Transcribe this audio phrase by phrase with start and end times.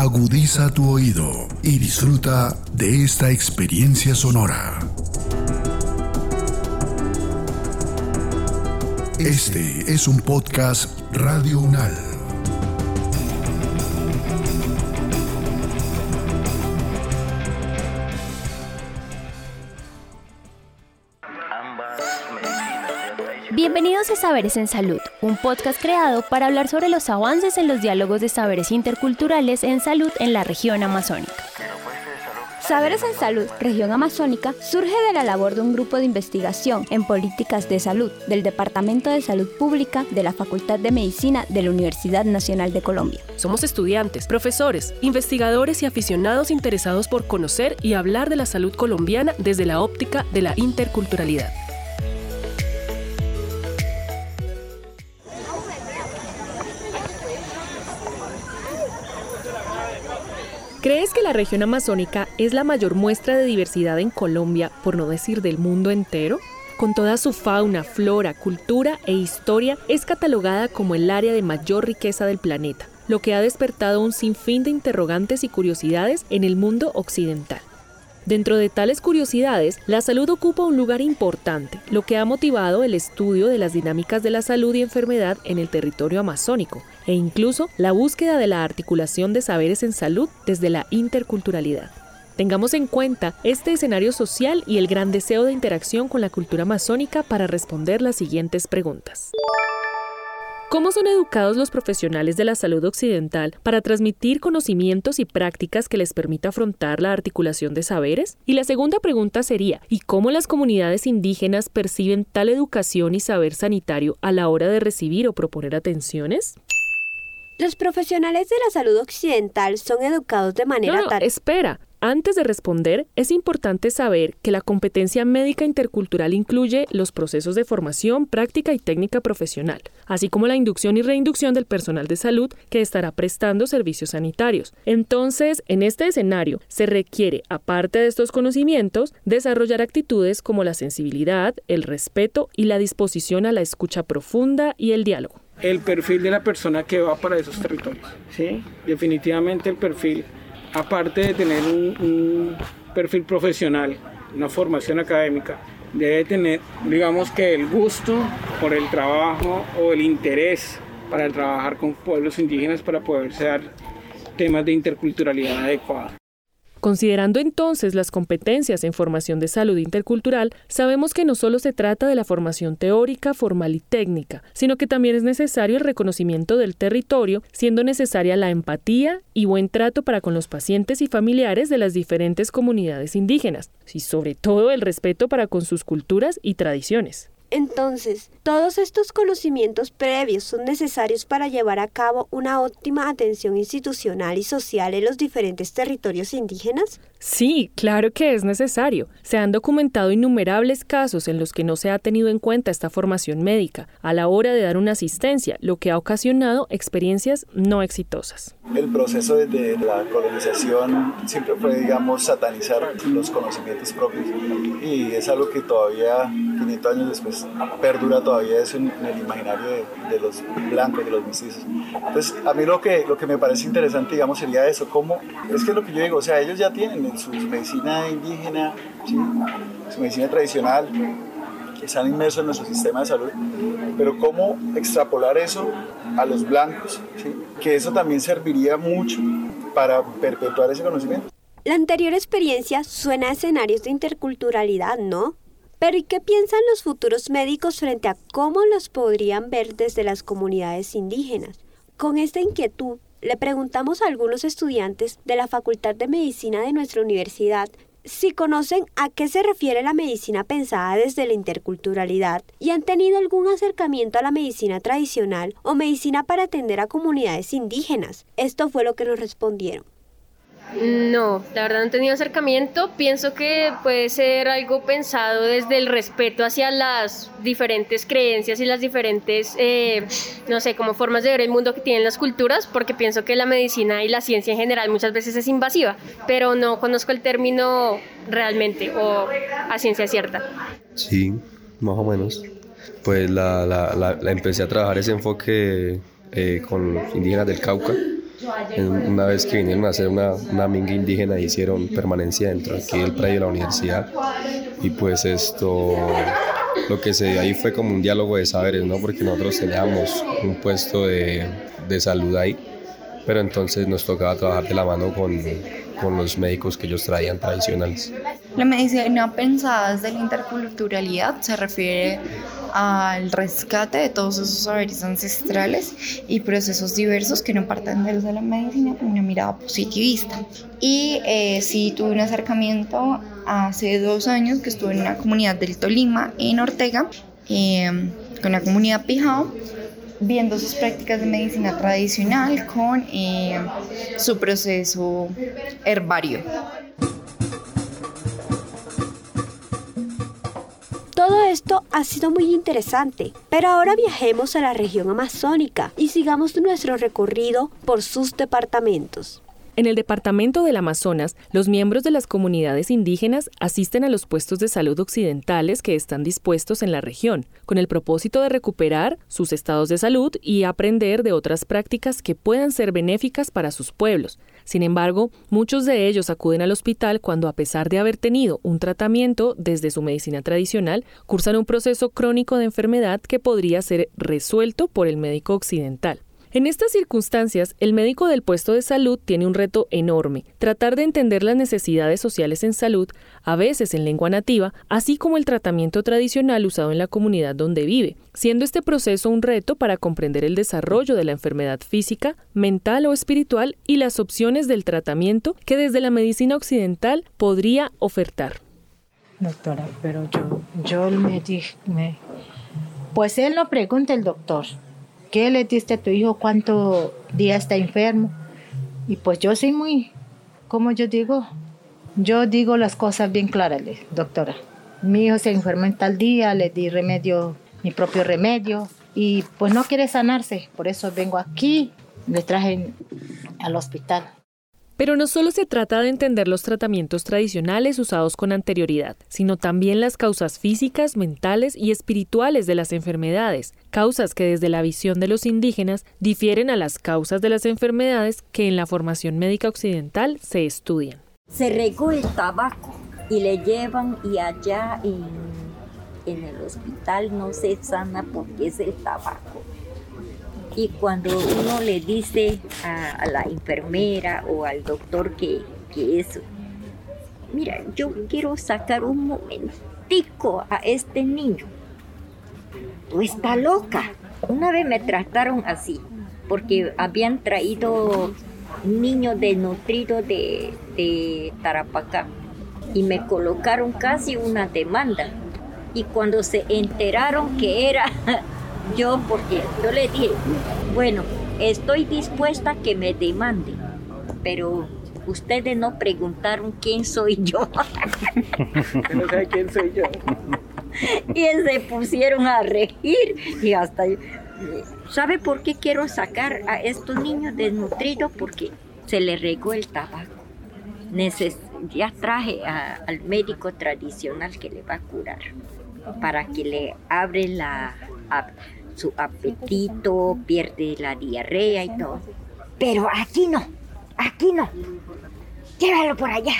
[0.00, 4.78] Agudiza tu oído y disfruta de esta experiencia sonora.
[9.18, 11.94] Este es un podcast Radio Unal.
[23.52, 27.82] Bienvenidos a Saberes en Salud, un podcast creado para hablar sobre los avances en los
[27.82, 31.32] diálogos de saberes interculturales en salud en la región amazónica.
[32.66, 37.04] Saberes en Salud, región amazónica, surge de la labor de un grupo de investigación en
[37.04, 41.70] políticas de salud del Departamento de Salud Pública de la Facultad de Medicina de la
[41.70, 43.18] Universidad Nacional de Colombia.
[43.34, 49.34] Somos estudiantes, profesores, investigadores y aficionados interesados por conocer y hablar de la salud colombiana
[49.38, 51.50] desde la óptica de la interculturalidad.
[61.30, 65.58] La región amazónica es la mayor muestra de diversidad en Colombia, por no decir del
[65.58, 66.40] mundo entero?
[66.76, 71.86] Con toda su fauna, flora, cultura e historia, es catalogada como el área de mayor
[71.86, 76.56] riqueza del planeta, lo que ha despertado un sinfín de interrogantes y curiosidades en el
[76.56, 77.60] mundo occidental.
[78.30, 82.94] Dentro de tales curiosidades, la salud ocupa un lugar importante, lo que ha motivado el
[82.94, 87.68] estudio de las dinámicas de la salud y enfermedad en el territorio amazónico, e incluso
[87.76, 91.90] la búsqueda de la articulación de saberes en salud desde la interculturalidad.
[92.36, 96.62] Tengamos en cuenta este escenario social y el gran deseo de interacción con la cultura
[96.62, 99.32] amazónica para responder las siguientes preguntas.
[100.70, 105.96] ¿Cómo son educados los profesionales de la salud occidental para transmitir conocimientos y prácticas que
[105.96, 108.38] les permita afrontar la articulación de saberes?
[108.46, 113.54] Y la segunda pregunta sería, ¿y cómo las comunidades indígenas perciben tal educación y saber
[113.54, 116.54] sanitario a la hora de recibir o proponer atenciones?
[117.58, 122.44] Los profesionales de la salud occidental son educados de manera no, no, Espera, antes de
[122.44, 128.72] responder, es importante saber que la competencia médica intercultural incluye los procesos de formación, práctica
[128.72, 133.12] y técnica profesional, así como la inducción y reinducción del personal de salud que estará
[133.12, 134.72] prestando servicios sanitarios.
[134.86, 141.54] Entonces, en este escenario, se requiere, aparte de estos conocimientos, desarrollar actitudes como la sensibilidad,
[141.68, 146.30] el respeto y la disposición a la escucha profunda y el diálogo el perfil de
[146.30, 148.06] la persona que va para esos territorios.
[148.30, 148.64] ¿sí?
[148.86, 150.24] Definitivamente el perfil
[150.72, 152.56] aparte de tener un,
[152.94, 153.96] perfil profesional,
[154.34, 155.58] una formación académica,
[155.92, 158.18] debe tener, digamos que el gusto
[158.60, 163.60] por el trabajo o el interés para trabajar con pueblos indígenas para poderse dar
[164.36, 166.19] temas de interculturalidad adecuada.
[166.80, 172.06] Considerando entonces las competencias en formación de salud intercultural, sabemos que no solo se trata
[172.06, 176.76] de la formación teórica, formal y técnica, sino que también es necesario el reconocimiento del
[176.76, 181.78] territorio, siendo necesaria la empatía y buen trato para con los pacientes y familiares de
[181.78, 187.30] las diferentes comunidades indígenas, y sobre todo el respeto para con sus culturas y tradiciones.
[187.50, 194.38] Entonces, ¿todos estos conocimientos previos son necesarios para llevar a cabo una óptima atención institucional
[194.38, 197.00] y social en los diferentes territorios indígenas?
[197.22, 199.06] Sí, claro que es necesario.
[199.20, 202.88] Se han documentado innumerables casos en los que no se ha tenido en cuenta esta
[202.88, 207.82] formación médica a la hora de dar una asistencia, lo que ha ocasionado experiencias no
[207.82, 208.56] exitosas.
[208.74, 214.24] El proceso desde la colonización siempre fue, digamos, satanizar los conocimientos propios
[214.82, 217.46] y es algo que todavía, 500 años después,
[217.82, 219.84] perdura todavía eso en, el imaginario de,
[220.18, 221.64] los blancos, de los mestizos.
[221.94, 225.20] Entonces, a mí lo que, lo que me parece interesante, digamos, sería eso, cómo,
[225.54, 228.72] es que es lo que yo digo, o sea, ellos ya tienen su, medicina indígena,
[229.06, 230.88] su medicina tradicional,
[231.78, 233.30] que están inmersos en nuestro sistema de salud,
[233.96, 235.70] pero cómo extrapolar eso
[236.16, 237.00] a los blancos,
[237.60, 239.18] que eso también serviría mucho
[239.74, 241.28] para perpetuar ese conocimiento.
[241.64, 245.34] La anterior experiencia suena a escenarios de interculturalidad, ¿no?
[245.80, 250.22] Pero ¿y qué piensan los futuros médicos frente a cómo los podrían ver desde las
[250.22, 251.58] comunidades indígenas?
[251.96, 257.00] Con esta inquietud, le preguntamos a algunos estudiantes de la Facultad de Medicina de nuestra
[257.00, 257.70] universidad
[258.04, 263.16] si conocen a qué se refiere la medicina pensada desde la interculturalidad y han tenido
[263.16, 268.26] algún acercamiento a la medicina tradicional o medicina para atender a comunidades indígenas.
[268.36, 269.86] Esto fue lo que nos respondieron.
[270.80, 272.90] No, la verdad no he tenido acercamiento.
[272.96, 278.80] Pienso que puede ser algo pensado desde el respeto hacia las diferentes creencias y las
[278.80, 280.06] diferentes, eh,
[280.48, 283.36] no sé, como formas de ver el mundo que tienen las culturas, porque pienso que
[283.36, 285.96] la medicina y la ciencia en general muchas veces es invasiva,
[286.26, 289.28] pero no conozco el término realmente o
[289.68, 290.42] a ciencia cierta.
[290.94, 291.32] Sí,
[291.80, 292.42] más o menos.
[293.02, 296.00] Pues la, empecé a trabajar ese enfoque
[296.32, 297.92] eh, con indígenas del Cauca
[298.78, 303.12] Una vez que vinieron a hacer una, una minga indígena, hicieron permanencia dentro aquí del
[303.12, 304.10] predio de la universidad.
[304.82, 305.96] Y pues esto,
[306.88, 308.98] lo que se dio ahí fue como un diálogo de saberes, ¿no?
[308.98, 311.46] Porque nosotros teníamos un puesto de,
[311.88, 312.56] de salud ahí,
[313.26, 315.38] pero entonces nos tocaba trabajar de la mano con,
[316.00, 318.12] con los médicos que ellos traían tradicionales.
[318.56, 322.20] La medicina pensada desde la interculturalidad se refiere
[322.74, 328.40] al rescate de todos esos saberes ancestrales y procesos diversos que no parten de la
[328.40, 330.44] medicina con una mirada positivista.
[330.80, 335.76] Y eh, sí tuve un acercamiento hace dos años que estuve en una comunidad del
[335.76, 337.08] Tolima, en Ortega,
[337.48, 337.90] eh,
[338.42, 339.52] con la comunidad Pijao,
[340.20, 343.60] viendo sus prácticas de medicina tradicional con eh,
[344.18, 345.28] su proceso
[345.84, 346.40] herbario.
[351.50, 356.96] Esto ha sido muy interesante, pero ahora viajemos a la región amazónica y sigamos nuestro
[356.96, 359.42] recorrido por sus departamentos.
[359.76, 364.58] En el departamento del Amazonas, los miembros de las comunidades indígenas asisten a los puestos
[364.58, 369.52] de salud occidentales que están dispuestos en la región, con el propósito de recuperar sus
[369.52, 374.38] estados de salud y aprender de otras prácticas que puedan ser benéficas para sus pueblos.
[374.64, 378.78] Sin embargo, muchos de ellos acuden al hospital cuando, a pesar de haber tenido un
[378.78, 384.88] tratamiento desde su medicina tradicional, cursan un proceso crónico de enfermedad que podría ser resuelto
[384.88, 386.20] por el médico occidental.
[386.52, 391.04] En estas circunstancias, el médico del puesto de salud tiene un reto enorme, tratar de
[391.04, 393.08] entender las necesidades sociales en salud,
[393.44, 397.86] a veces en lengua nativa, así como el tratamiento tradicional usado en la comunidad donde
[397.86, 403.06] vive, siendo este proceso un reto para comprender el desarrollo de la enfermedad física, mental
[403.06, 408.60] o espiritual y las opciones del tratamiento que desde la medicina occidental podría ofertar.
[409.38, 411.76] Doctora, pero yo, yo me dije,
[413.14, 414.66] pues él no pregunta el doctor,
[415.30, 416.34] ¿qué le diste a tu hijo?
[416.34, 418.30] ¿Cuánto día está enfermo?
[419.08, 420.10] Y pues yo soy muy,
[420.68, 421.46] como yo digo,
[422.16, 424.54] yo digo las cosas bien claras, doctora.
[425.02, 429.72] Mi hijo se enfermó en tal día, le di remedio, mi propio remedio, y pues
[429.74, 431.92] no quiere sanarse, por eso vengo aquí,
[432.26, 432.90] le traje
[433.58, 434.24] al hospital.
[435.00, 439.98] Pero no solo se trata de entender los tratamientos tradicionales usados con anterioridad, sino también
[439.98, 445.26] las causas físicas, mentales y espirituales de las enfermedades, causas que desde la visión de
[445.26, 450.38] los indígenas difieren a las causas de las enfermedades que en la formación médica occidental
[450.38, 451.22] se estudian.
[451.48, 452.94] Se regó el tabaco
[453.30, 455.24] y le llevan y allá en,
[456.26, 459.62] en el hospital no se sana porque es el tabaco
[460.80, 465.60] y cuando uno le dice a, la enfermera o al doctor que,
[465.92, 466.40] que eso,
[467.52, 471.66] mira, yo quiero sacar un momentico a este niño,
[473.10, 474.12] tú está loca.
[474.48, 476.00] Una vez me trataron así,
[476.48, 478.32] porque habían traído
[478.82, 482.26] niños desnutridos de, de Tarapacá
[482.94, 485.28] y me colocaron casi una demanda.
[485.92, 488.06] Y cuando se enteraron que era
[488.96, 490.30] yo porque yo le dije,
[490.94, 491.24] bueno,
[491.58, 493.76] estoy dispuesta a que me demanden,
[494.42, 494.88] pero
[495.26, 497.68] ustedes no preguntaron quién soy yo.
[499.14, 500.04] no quién soy yo.
[501.34, 504.04] y se pusieron a regir y hasta...
[505.08, 508.30] ¿Sabe por qué quiero sacar a estos niños desnutridos?
[508.32, 508.70] Porque
[509.06, 510.44] se les regó el tabaco.
[511.88, 515.38] ya traje al médico tradicional que le va a curar
[516.20, 517.94] para que le abre la,
[519.00, 522.20] su apetito, pierde la diarrea y todo.
[522.78, 523.66] Pero aquí no,
[524.16, 524.68] aquí no.
[525.78, 526.52] Llévalo por allá.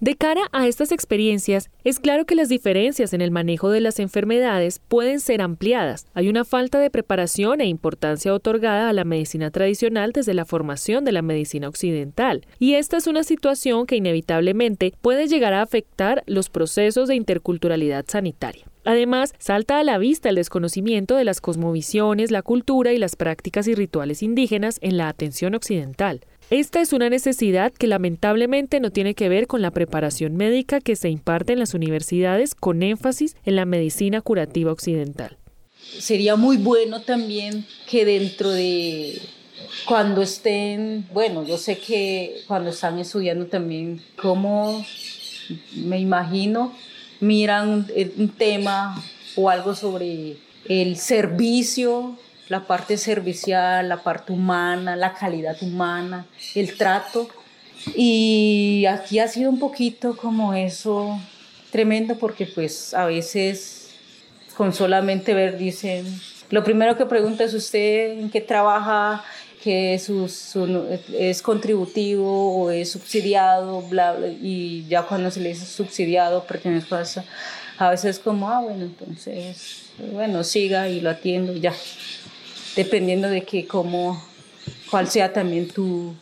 [0.00, 3.98] De cara a estas experiencias, es claro que las diferencias en el manejo de las
[3.98, 6.06] enfermedades pueden ser ampliadas.
[6.14, 11.04] Hay una falta de preparación e importancia otorgada a la medicina tradicional desde la formación
[11.04, 16.22] de la medicina occidental, y esta es una situación que inevitablemente puede llegar a afectar
[16.24, 18.69] los procesos de interculturalidad sanitaria.
[18.84, 23.68] Además, salta a la vista el desconocimiento de las cosmovisiones, la cultura y las prácticas
[23.68, 26.20] y rituales indígenas en la atención occidental.
[26.50, 30.96] Esta es una necesidad que lamentablemente no tiene que ver con la preparación médica que
[30.96, 35.36] se imparte en las universidades con énfasis en la medicina curativa occidental.
[35.98, 39.20] Sería muy bueno también que dentro de
[39.84, 44.84] cuando estén, bueno, yo sé que cuando están estudiando también, cómo
[45.76, 46.74] me imagino,
[47.20, 47.86] miran
[48.16, 49.02] un tema
[49.36, 50.36] o algo sobre
[50.66, 52.16] el servicio
[52.50, 57.28] la parte servicial, la parte humana, la calidad humana, el trato.
[57.94, 61.18] Y aquí ha sido un poquito como eso
[61.70, 63.90] tremendo porque pues a veces
[64.56, 66.04] con solamente ver dicen,
[66.50, 69.22] lo primero que pregunta es usted en qué trabaja,
[69.62, 76.44] que es contributivo o es subsidiado, bla, bla, y ya cuando se le dice subsidiado
[76.44, 77.22] pertenece a eso,
[77.78, 81.74] a veces como, ah, bueno, entonces, bueno, siga y lo atiendo, ya,
[82.74, 84.22] dependiendo de que cómo,
[84.90, 86.14] cuál sea también tu,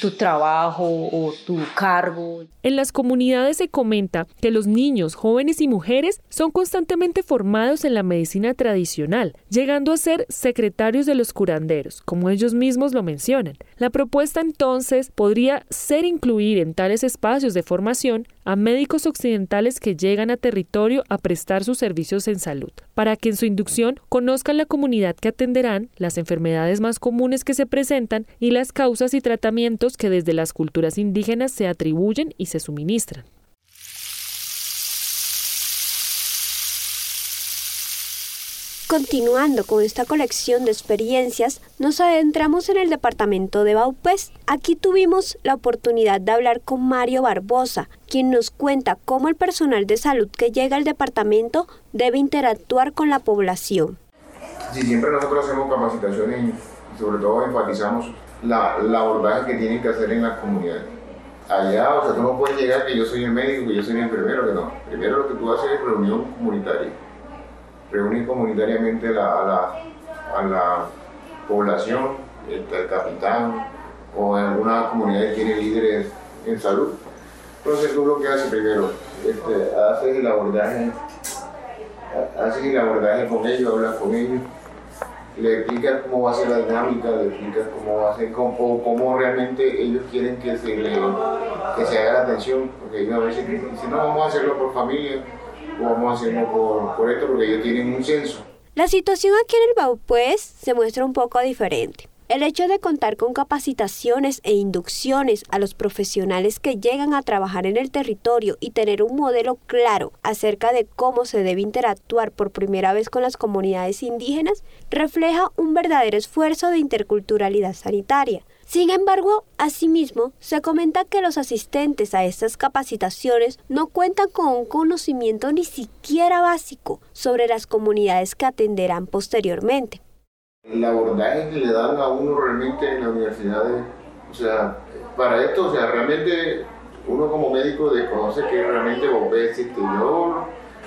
[0.00, 2.44] tu trabajo o tu cargo.
[2.62, 7.94] En las comunidades se comenta que los niños, jóvenes y mujeres son constantemente formados en
[7.94, 13.54] la medicina tradicional, llegando a ser secretarios de los curanderos, como ellos mismos lo mencionan.
[13.76, 19.96] La propuesta entonces podría ser incluir en tales espacios de formación a médicos occidentales que
[19.96, 24.56] llegan a territorio a prestar sus servicios en salud, para que en su inducción conozcan
[24.56, 29.20] la comunidad que atenderán, las enfermedades más comunes que se presentan y las causas y
[29.20, 29.47] tratamientos
[29.96, 33.24] que desde las culturas indígenas se atribuyen y se suministran.
[38.88, 44.32] Continuando con esta colección de experiencias, nos adentramos en el departamento de Baupés.
[44.46, 49.86] Aquí tuvimos la oportunidad de hablar con Mario Barbosa, quien nos cuenta cómo el personal
[49.86, 53.98] de salud que llega al departamento debe interactuar con la población.
[54.72, 58.06] Si siempre nosotros hacemos capacitaciones y sobre todo enfatizamos
[58.42, 60.82] la, la abordaje que tienen que hacer en la comunidad
[61.48, 63.96] allá, o sea, tú no puedes llegar que yo soy el médico, que yo soy
[63.96, 64.72] el enfermero, que no.
[64.88, 66.90] Primero lo que tú haces es reunión comunitaria.
[67.90, 69.82] Reunir comunitariamente a la,
[70.36, 70.86] a la
[71.48, 72.16] población,
[72.50, 73.66] el, capitán
[74.16, 76.12] o en alguna comunidad que tiene líderes
[76.46, 76.92] en salud.
[77.64, 78.92] Entonces tú lo que haces primero,
[79.26, 80.90] este, haces el abordaje,
[82.38, 84.40] haces el abordaje con ellos, hablas con ellos
[85.40, 88.82] le explicas cómo va a ser la dinámica, le explicas cómo va a ser, cómo,
[88.82, 90.92] cómo realmente ellos quieren que se, le,
[91.76, 94.74] que se haga la atención, porque ellos a veces dicen, no, vamos a hacerlo por
[94.74, 95.24] familia,
[95.80, 98.44] o vamos a hacerlo por, por esto, porque ellos tienen un censo.
[98.74, 102.08] La situación aquí en el Bau, pues, se muestra un poco diferente.
[102.28, 107.64] El hecho de contar con capacitaciones e inducciones a los profesionales que llegan a trabajar
[107.64, 112.50] en el territorio y tener un modelo claro acerca de cómo se debe interactuar por
[112.50, 118.44] primera vez con las comunidades indígenas refleja un verdadero esfuerzo de interculturalidad sanitaria.
[118.66, 124.66] Sin embargo, asimismo, se comenta que los asistentes a estas capacitaciones no cuentan con un
[124.66, 130.02] conocimiento ni siquiera básico sobre las comunidades que atenderán posteriormente
[130.72, 133.64] el abordaje que le dan a uno realmente en la universidad,
[134.30, 134.78] o sea,
[135.16, 136.64] para esto, o sea, realmente
[137.06, 139.80] uno como médico desconoce que realmente Bopé existe.
[139.80, 140.46] Yo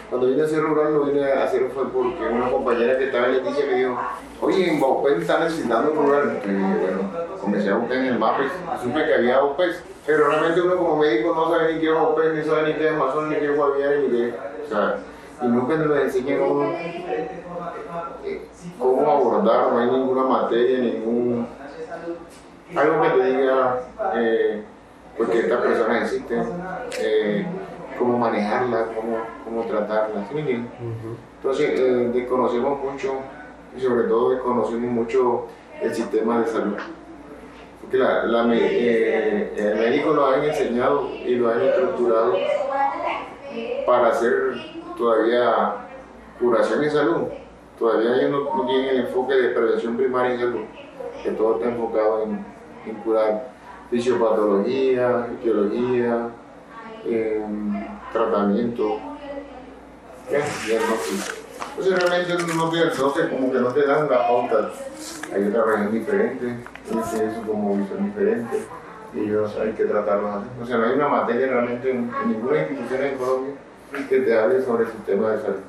[0.10, 3.28] cuando vine a ser rural lo vine a hacer fue porque una compañera que estaba
[3.28, 3.98] en Leticia me dijo,
[4.42, 6.40] oye, en Bopé están necesitando rural.
[6.46, 7.10] Y bueno,
[7.42, 9.72] comencé a buscar en el mapa y supe que había Bopé.
[10.06, 12.88] Pero realmente uno como médico no sabe ni qué es Bopé, ni sabe ni qué
[12.88, 14.34] es Amazon, ni qué es Guaviare, ni qué.
[14.66, 14.98] O sea,
[15.42, 16.72] y nunca nos enseñan a uno
[18.80, 21.48] cómo abordar, no hay ninguna materia, ningún
[22.76, 23.82] algo que te diga
[24.16, 24.64] eh,
[25.18, 26.44] porque pues estas personas existen,
[27.00, 27.46] eh,
[28.00, 33.16] cómo manejarlas, cómo, cómo tratarlas, Entonces eh, desconocemos mucho
[33.76, 35.48] y sobre todo desconocemos mucho
[35.82, 36.78] el sistema de salud.
[37.82, 42.34] Porque la, eh, el médico lo han enseñado y lo han estructurado
[43.86, 44.54] para hacer
[44.98, 45.88] todavía
[46.40, 47.41] curación y salud
[47.82, 50.66] todavía ellos no, tienen el enfoque de prevención primaria en salud,
[51.24, 52.46] que todo está enfocado en,
[53.04, 53.50] curar
[53.90, 56.30] fisiopatología, fisiología,
[58.14, 59.00] tratamiento,
[60.30, 61.42] diagnóstico.
[61.70, 64.72] Entonces realmente no te, como que no te dan la pauta.
[65.34, 66.58] Hay otra región diferente,
[66.92, 68.58] ellos tienen su visión diferente
[69.16, 70.48] y ellos hay que tratarlos así.
[70.62, 73.54] O sea, no hay una materia realmente en, en ninguna institución en Colombia
[74.08, 75.62] que te hable sobre el sistema de salud.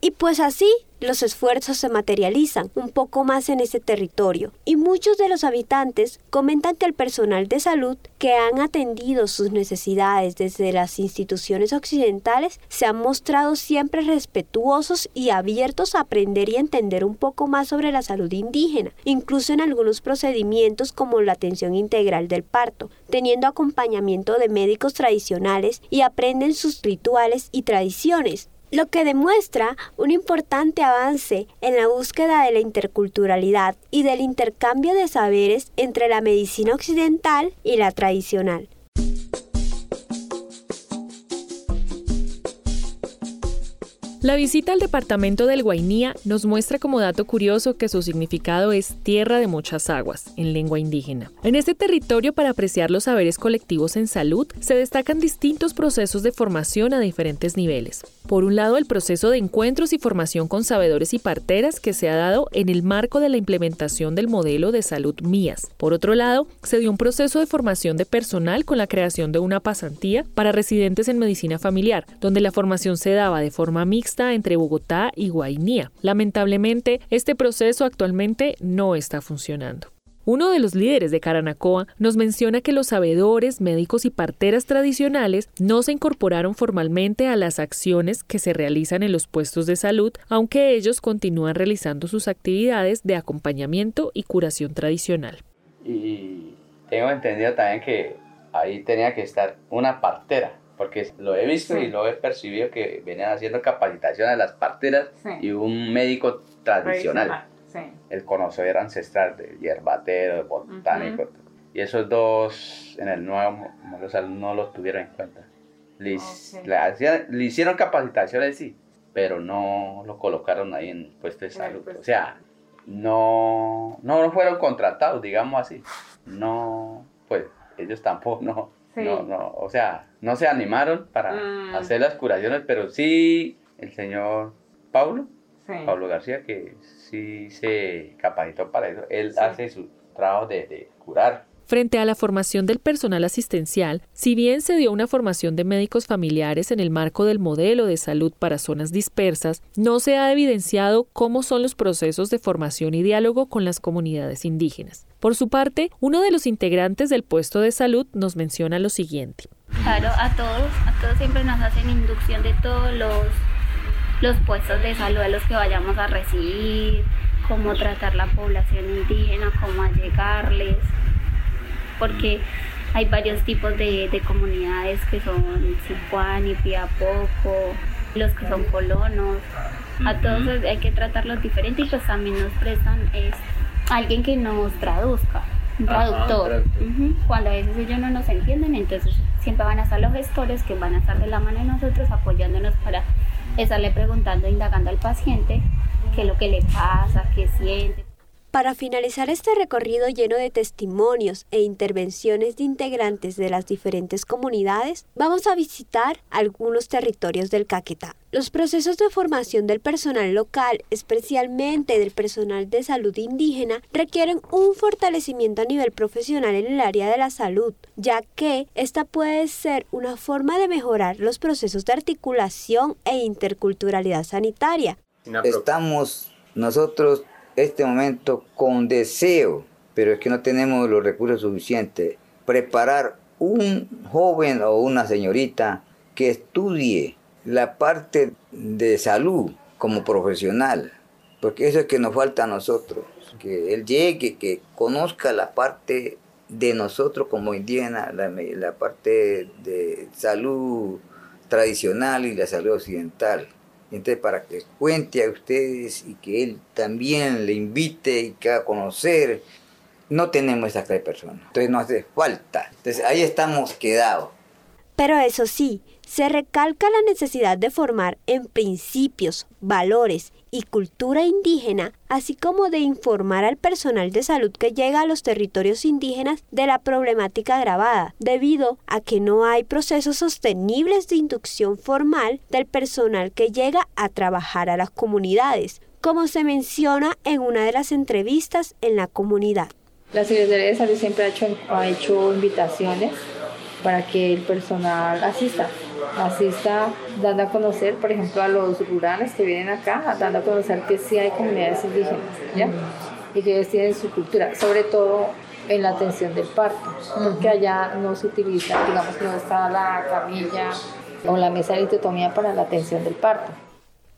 [0.00, 4.52] Y pues así los esfuerzos se materializan un poco más en ese territorio.
[4.64, 9.52] Y muchos de los habitantes comentan que el personal de salud que han atendido sus
[9.52, 16.56] necesidades desde las instituciones occidentales se han mostrado siempre respetuosos y abiertos a aprender y
[16.56, 21.74] entender un poco más sobre la salud indígena, incluso en algunos procedimientos como la atención
[21.74, 28.86] integral del parto, teniendo acompañamiento de médicos tradicionales y aprenden sus rituales y tradiciones lo
[28.86, 35.08] que demuestra un importante avance en la búsqueda de la interculturalidad y del intercambio de
[35.08, 38.68] saberes entre la medicina occidental y la tradicional.
[44.28, 48.94] La visita al departamento del Guainía nos muestra como dato curioso que su significado es
[49.02, 51.32] tierra de muchas aguas, en lengua indígena.
[51.42, 56.32] En este territorio, para apreciar los saberes colectivos en salud, se destacan distintos procesos de
[56.32, 58.02] formación a diferentes niveles.
[58.26, 62.10] Por un lado, el proceso de encuentros y formación con sabedores y parteras que se
[62.10, 65.68] ha dado en el marco de la implementación del modelo de salud MIAS.
[65.78, 69.38] Por otro lado, se dio un proceso de formación de personal con la creación de
[69.38, 74.17] una pasantía para residentes en medicina familiar, donde la formación se daba de forma mixta
[74.18, 75.90] entre Bogotá y Guainía.
[76.02, 79.88] Lamentablemente, este proceso actualmente no está funcionando.
[80.30, 85.48] Uno de los líderes de Caranacoa nos menciona que los sabedores, médicos y parteras tradicionales
[85.58, 90.12] no se incorporaron formalmente a las acciones que se realizan en los puestos de salud,
[90.28, 95.38] aunque ellos continúan realizando sus actividades de acompañamiento y curación tradicional.
[95.82, 96.52] Y
[96.90, 98.16] tengo entendido también que
[98.52, 103.02] ahí tenía que estar una partera porque lo he visto y lo he percibido que
[103.04, 105.08] venían haciendo capacitación a las parteras
[105.40, 107.46] y un médico tradicional,
[108.08, 111.28] el conocedor ancestral del hierbatero, del botánico.
[111.74, 113.68] Y esos dos en el nuevo
[114.28, 115.40] no los tuvieron en cuenta.
[115.98, 116.16] Le,
[117.44, 118.76] hicieron capacitaciones, sí,
[119.12, 121.82] pero no lo colocaron ahí en puesto de salud.
[121.98, 122.38] O sea,
[122.86, 125.82] no, no fueron contratados, digamos así.
[126.24, 127.44] No, pues
[127.76, 128.70] ellos tampoco, no,
[129.04, 131.74] no, no, o sea, no se animaron para mm.
[131.74, 134.54] hacer las curaciones, pero sí el señor
[134.92, 135.26] Pablo,
[135.84, 141.44] Pablo García, que sí se capacitó para eso, él hace su trabajo de, de curar
[141.68, 146.06] Frente a la formación del personal asistencial, si bien se dio una formación de médicos
[146.06, 151.08] familiares en el marco del modelo de salud para zonas dispersas, no se ha evidenciado
[151.12, 155.06] cómo son los procesos de formación y diálogo con las comunidades indígenas.
[155.20, 159.44] Por su parte, uno de los integrantes del puesto de salud nos menciona lo siguiente.
[159.82, 163.26] Claro, a todos, a todos siempre nos hacen inducción de todos los,
[164.22, 167.04] los puestos de salud a los que vayamos a recibir,
[167.46, 170.78] cómo tratar la población indígena, cómo allegarles,
[171.98, 172.40] porque
[172.94, 175.44] hay varios tipos de, de comunidades que son
[176.46, 177.74] y Piapoco,
[178.14, 179.38] los que son colonos,
[180.04, 183.34] a todos hay que tratarlos diferente y pues también nos prestan es
[183.90, 185.42] alguien que nos traduzca,
[185.78, 186.64] un traductor.
[187.26, 190.74] Cuando a veces ellos no nos entienden, entonces siempre van a estar los gestores que
[190.74, 193.02] van a estar de la mano de nosotros apoyándonos para
[193.56, 195.62] estarle preguntando, indagando al paciente
[196.14, 198.07] qué es lo que le pasa, qué siente.
[198.50, 205.04] Para finalizar este recorrido lleno de testimonios e intervenciones de integrantes de las diferentes comunidades,
[205.14, 208.16] vamos a visitar algunos territorios del Caquetá.
[208.32, 214.74] Los procesos de formación del personal local, especialmente del personal de salud indígena, requieren un
[214.74, 219.84] fortalecimiento a nivel profesional en el área de la salud, ya que esta puede ser
[219.90, 224.96] una forma de mejorar los procesos de articulación e interculturalidad sanitaria.
[225.44, 227.24] Estamos nosotros
[227.62, 234.62] este momento con deseo, pero es que no tenemos los recursos suficientes, preparar un joven
[234.62, 240.92] o una señorita que estudie la parte de salud como profesional,
[241.40, 243.04] porque eso es que nos falta a nosotros,
[243.38, 246.18] que él llegue, que conozca la parte
[246.48, 250.98] de nosotros como indígenas, la, la parte de salud
[251.48, 253.48] tradicional y la salud occidental.
[253.90, 258.64] Entonces, para que cuente a ustedes y que él también le invite y que haga
[258.64, 259.42] conocer,
[260.10, 261.42] no tenemos esa clase de personas.
[261.46, 262.70] Entonces, no hace falta.
[262.76, 264.30] Entonces, ahí estamos quedados.
[264.96, 271.92] Pero eso sí, se recalca la necesidad de formar en principios, valores y cultura indígena,
[272.08, 276.66] así como de informar al personal de salud que llega a los territorios indígenas de
[276.66, 283.32] la problemática agravada, debido a que no hay procesos sostenibles de inducción formal del personal
[283.32, 288.74] que llega a trabajar a las comunidades, como se menciona en una de las entrevistas
[288.80, 289.68] en la comunidad.
[290.12, 293.12] La Secretaría de Salud siempre ha hecho, ha hecho invitaciones
[293.82, 295.68] para que el personal asista,
[296.16, 296.88] asista
[297.20, 300.98] dando a conocer, por ejemplo, a los rurales que vienen acá, dando a conocer que
[300.98, 302.20] sí hay comunidades indígenas,
[302.54, 302.68] ¿ya?
[303.34, 305.26] Y que ellos tienen su cultura, sobre todo
[305.68, 310.04] en la atención del parto, porque allá no se utiliza, digamos que no está la
[310.08, 310.70] camilla
[311.26, 313.52] o la mesa de litotomía para la atención del parto.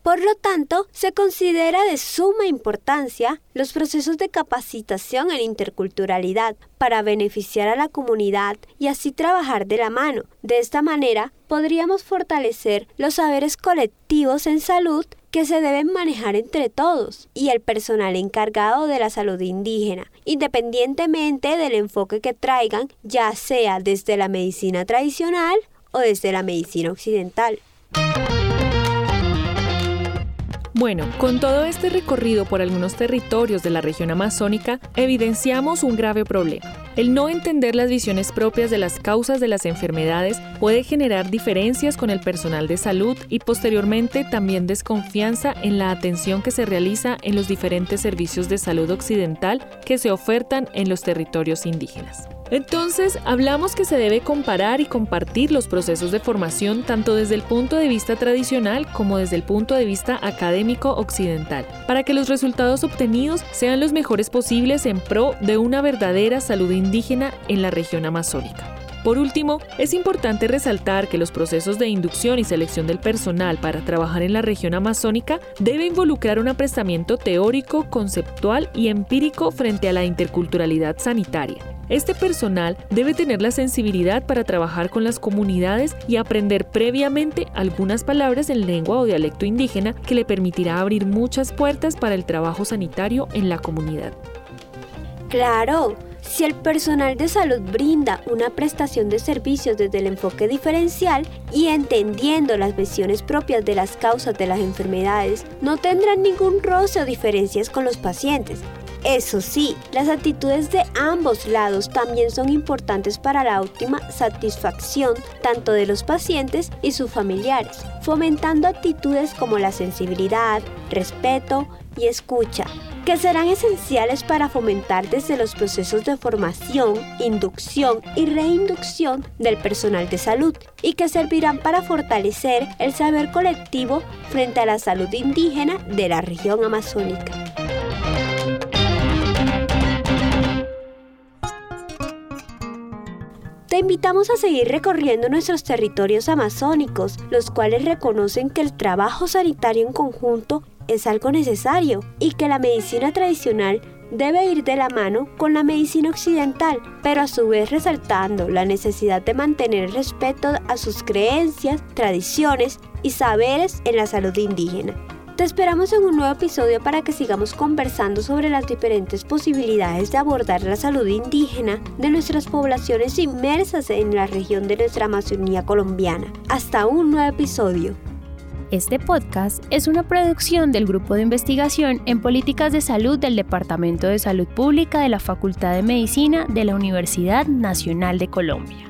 [0.03, 7.03] Por lo tanto, se considera de suma importancia los procesos de capacitación en interculturalidad para
[7.03, 10.23] beneficiar a la comunidad y así trabajar de la mano.
[10.41, 16.69] De esta manera, podríamos fortalecer los saberes colectivos en salud que se deben manejar entre
[16.69, 23.35] todos y el personal encargado de la salud indígena, independientemente del enfoque que traigan, ya
[23.35, 25.55] sea desde la medicina tradicional
[25.91, 27.59] o desde la medicina occidental.
[30.81, 36.25] Bueno, con todo este recorrido por algunos territorios de la región amazónica, evidenciamos un grave
[36.25, 36.73] problema.
[36.95, 41.97] El no entender las visiones propias de las causas de las enfermedades puede generar diferencias
[41.97, 47.15] con el personal de salud y posteriormente también desconfianza en la atención que se realiza
[47.21, 52.27] en los diferentes servicios de salud occidental que se ofertan en los territorios indígenas.
[52.51, 57.43] Entonces, hablamos que se debe comparar y compartir los procesos de formación tanto desde el
[57.43, 62.27] punto de vista tradicional como desde el punto de vista académico occidental, para que los
[62.27, 67.71] resultados obtenidos sean los mejores posibles en pro de una verdadera salud indígena en la
[67.71, 68.75] región amazónica.
[69.05, 73.79] Por último, es importante resaltar que los procesos de inducción y selección del personal para
[73.79, 79.93] trabajar en la región amazónica debe involucrar un aprestamiento teórico, conceptual y empírico frente a
[79.93, 81.80] la interculturalidad sanitaria.
[81.91, 88.05] Este personal debe tener la sensibilidad para trabajar con las comunidades y aprender previamente algunas
[88.05, 92.63] palabras en lengua o dialecto indígena que le permitirá abrir muchas puertas para el trabajo
[92.63, 94.13] sanitario en la comunidad.
[95.27, 101.27] Claro, si el personal de salud brinda una prestación de servicios desde el enfoque diferencial
[101.51, 107.01] y entendiendo las visiones propias de las causas de las enfermedades, no tendrán ningún roce
[107.01, 108.61] o diferencias con los pacientes.
[109.03, 115.71] Eso sí, las actitudes de ambos lados también son importantes para la óptima satisfacción tanto
[115.71, 120.61] de los pacientes y sus familiares, fomentando actitudes como la sensibilidad,
[120.91, 122.65] respeto y escucha,
[123.03, 130.09] que serán esenciales para fomentar desde los procesos de formación, inducción y reinducción del personal
[130.09, 135.79] de salud y que servirán para fortalecer el saber colectivo frente a la salud indígena
[135.79, 137.50] de la región amazónica.
[143.71, 149.87] Te invitamos a seguir recorriendo nuestros territorios amazónicos, los cuales reconocen que el trabajo sanitario
[149.87, 153.79] en conjunto es algo necesario y que la medicina tradicional
[154.11, 158.65] debe ir de la mano con la medicina occidental, pero a su vez resaltando la
[158.65, 165.10] necesidad de mantener el respeto a sus creencias, tradiciones y saberes en la salud indígena.
[165.35, 170.17] Te esperamos en un nuevo episodio para que sigamos conversando sobre las diferentes posibilidades de
[170.17, 176.31] abordar la salud indígena de nuestras poblaciones inmersas en la región de nuestra Amazonía colombiana.
[176.49, 177.95] Hasta un nuevo episodio.
[178.71, 184.07] Este podcast es una producción del Grupo de Investigación en Políticas de Salud del Departamento
[184.07, 188.89] de Salud Pública de la Facultad de Medicina de la Universidad Nacional de Colombia.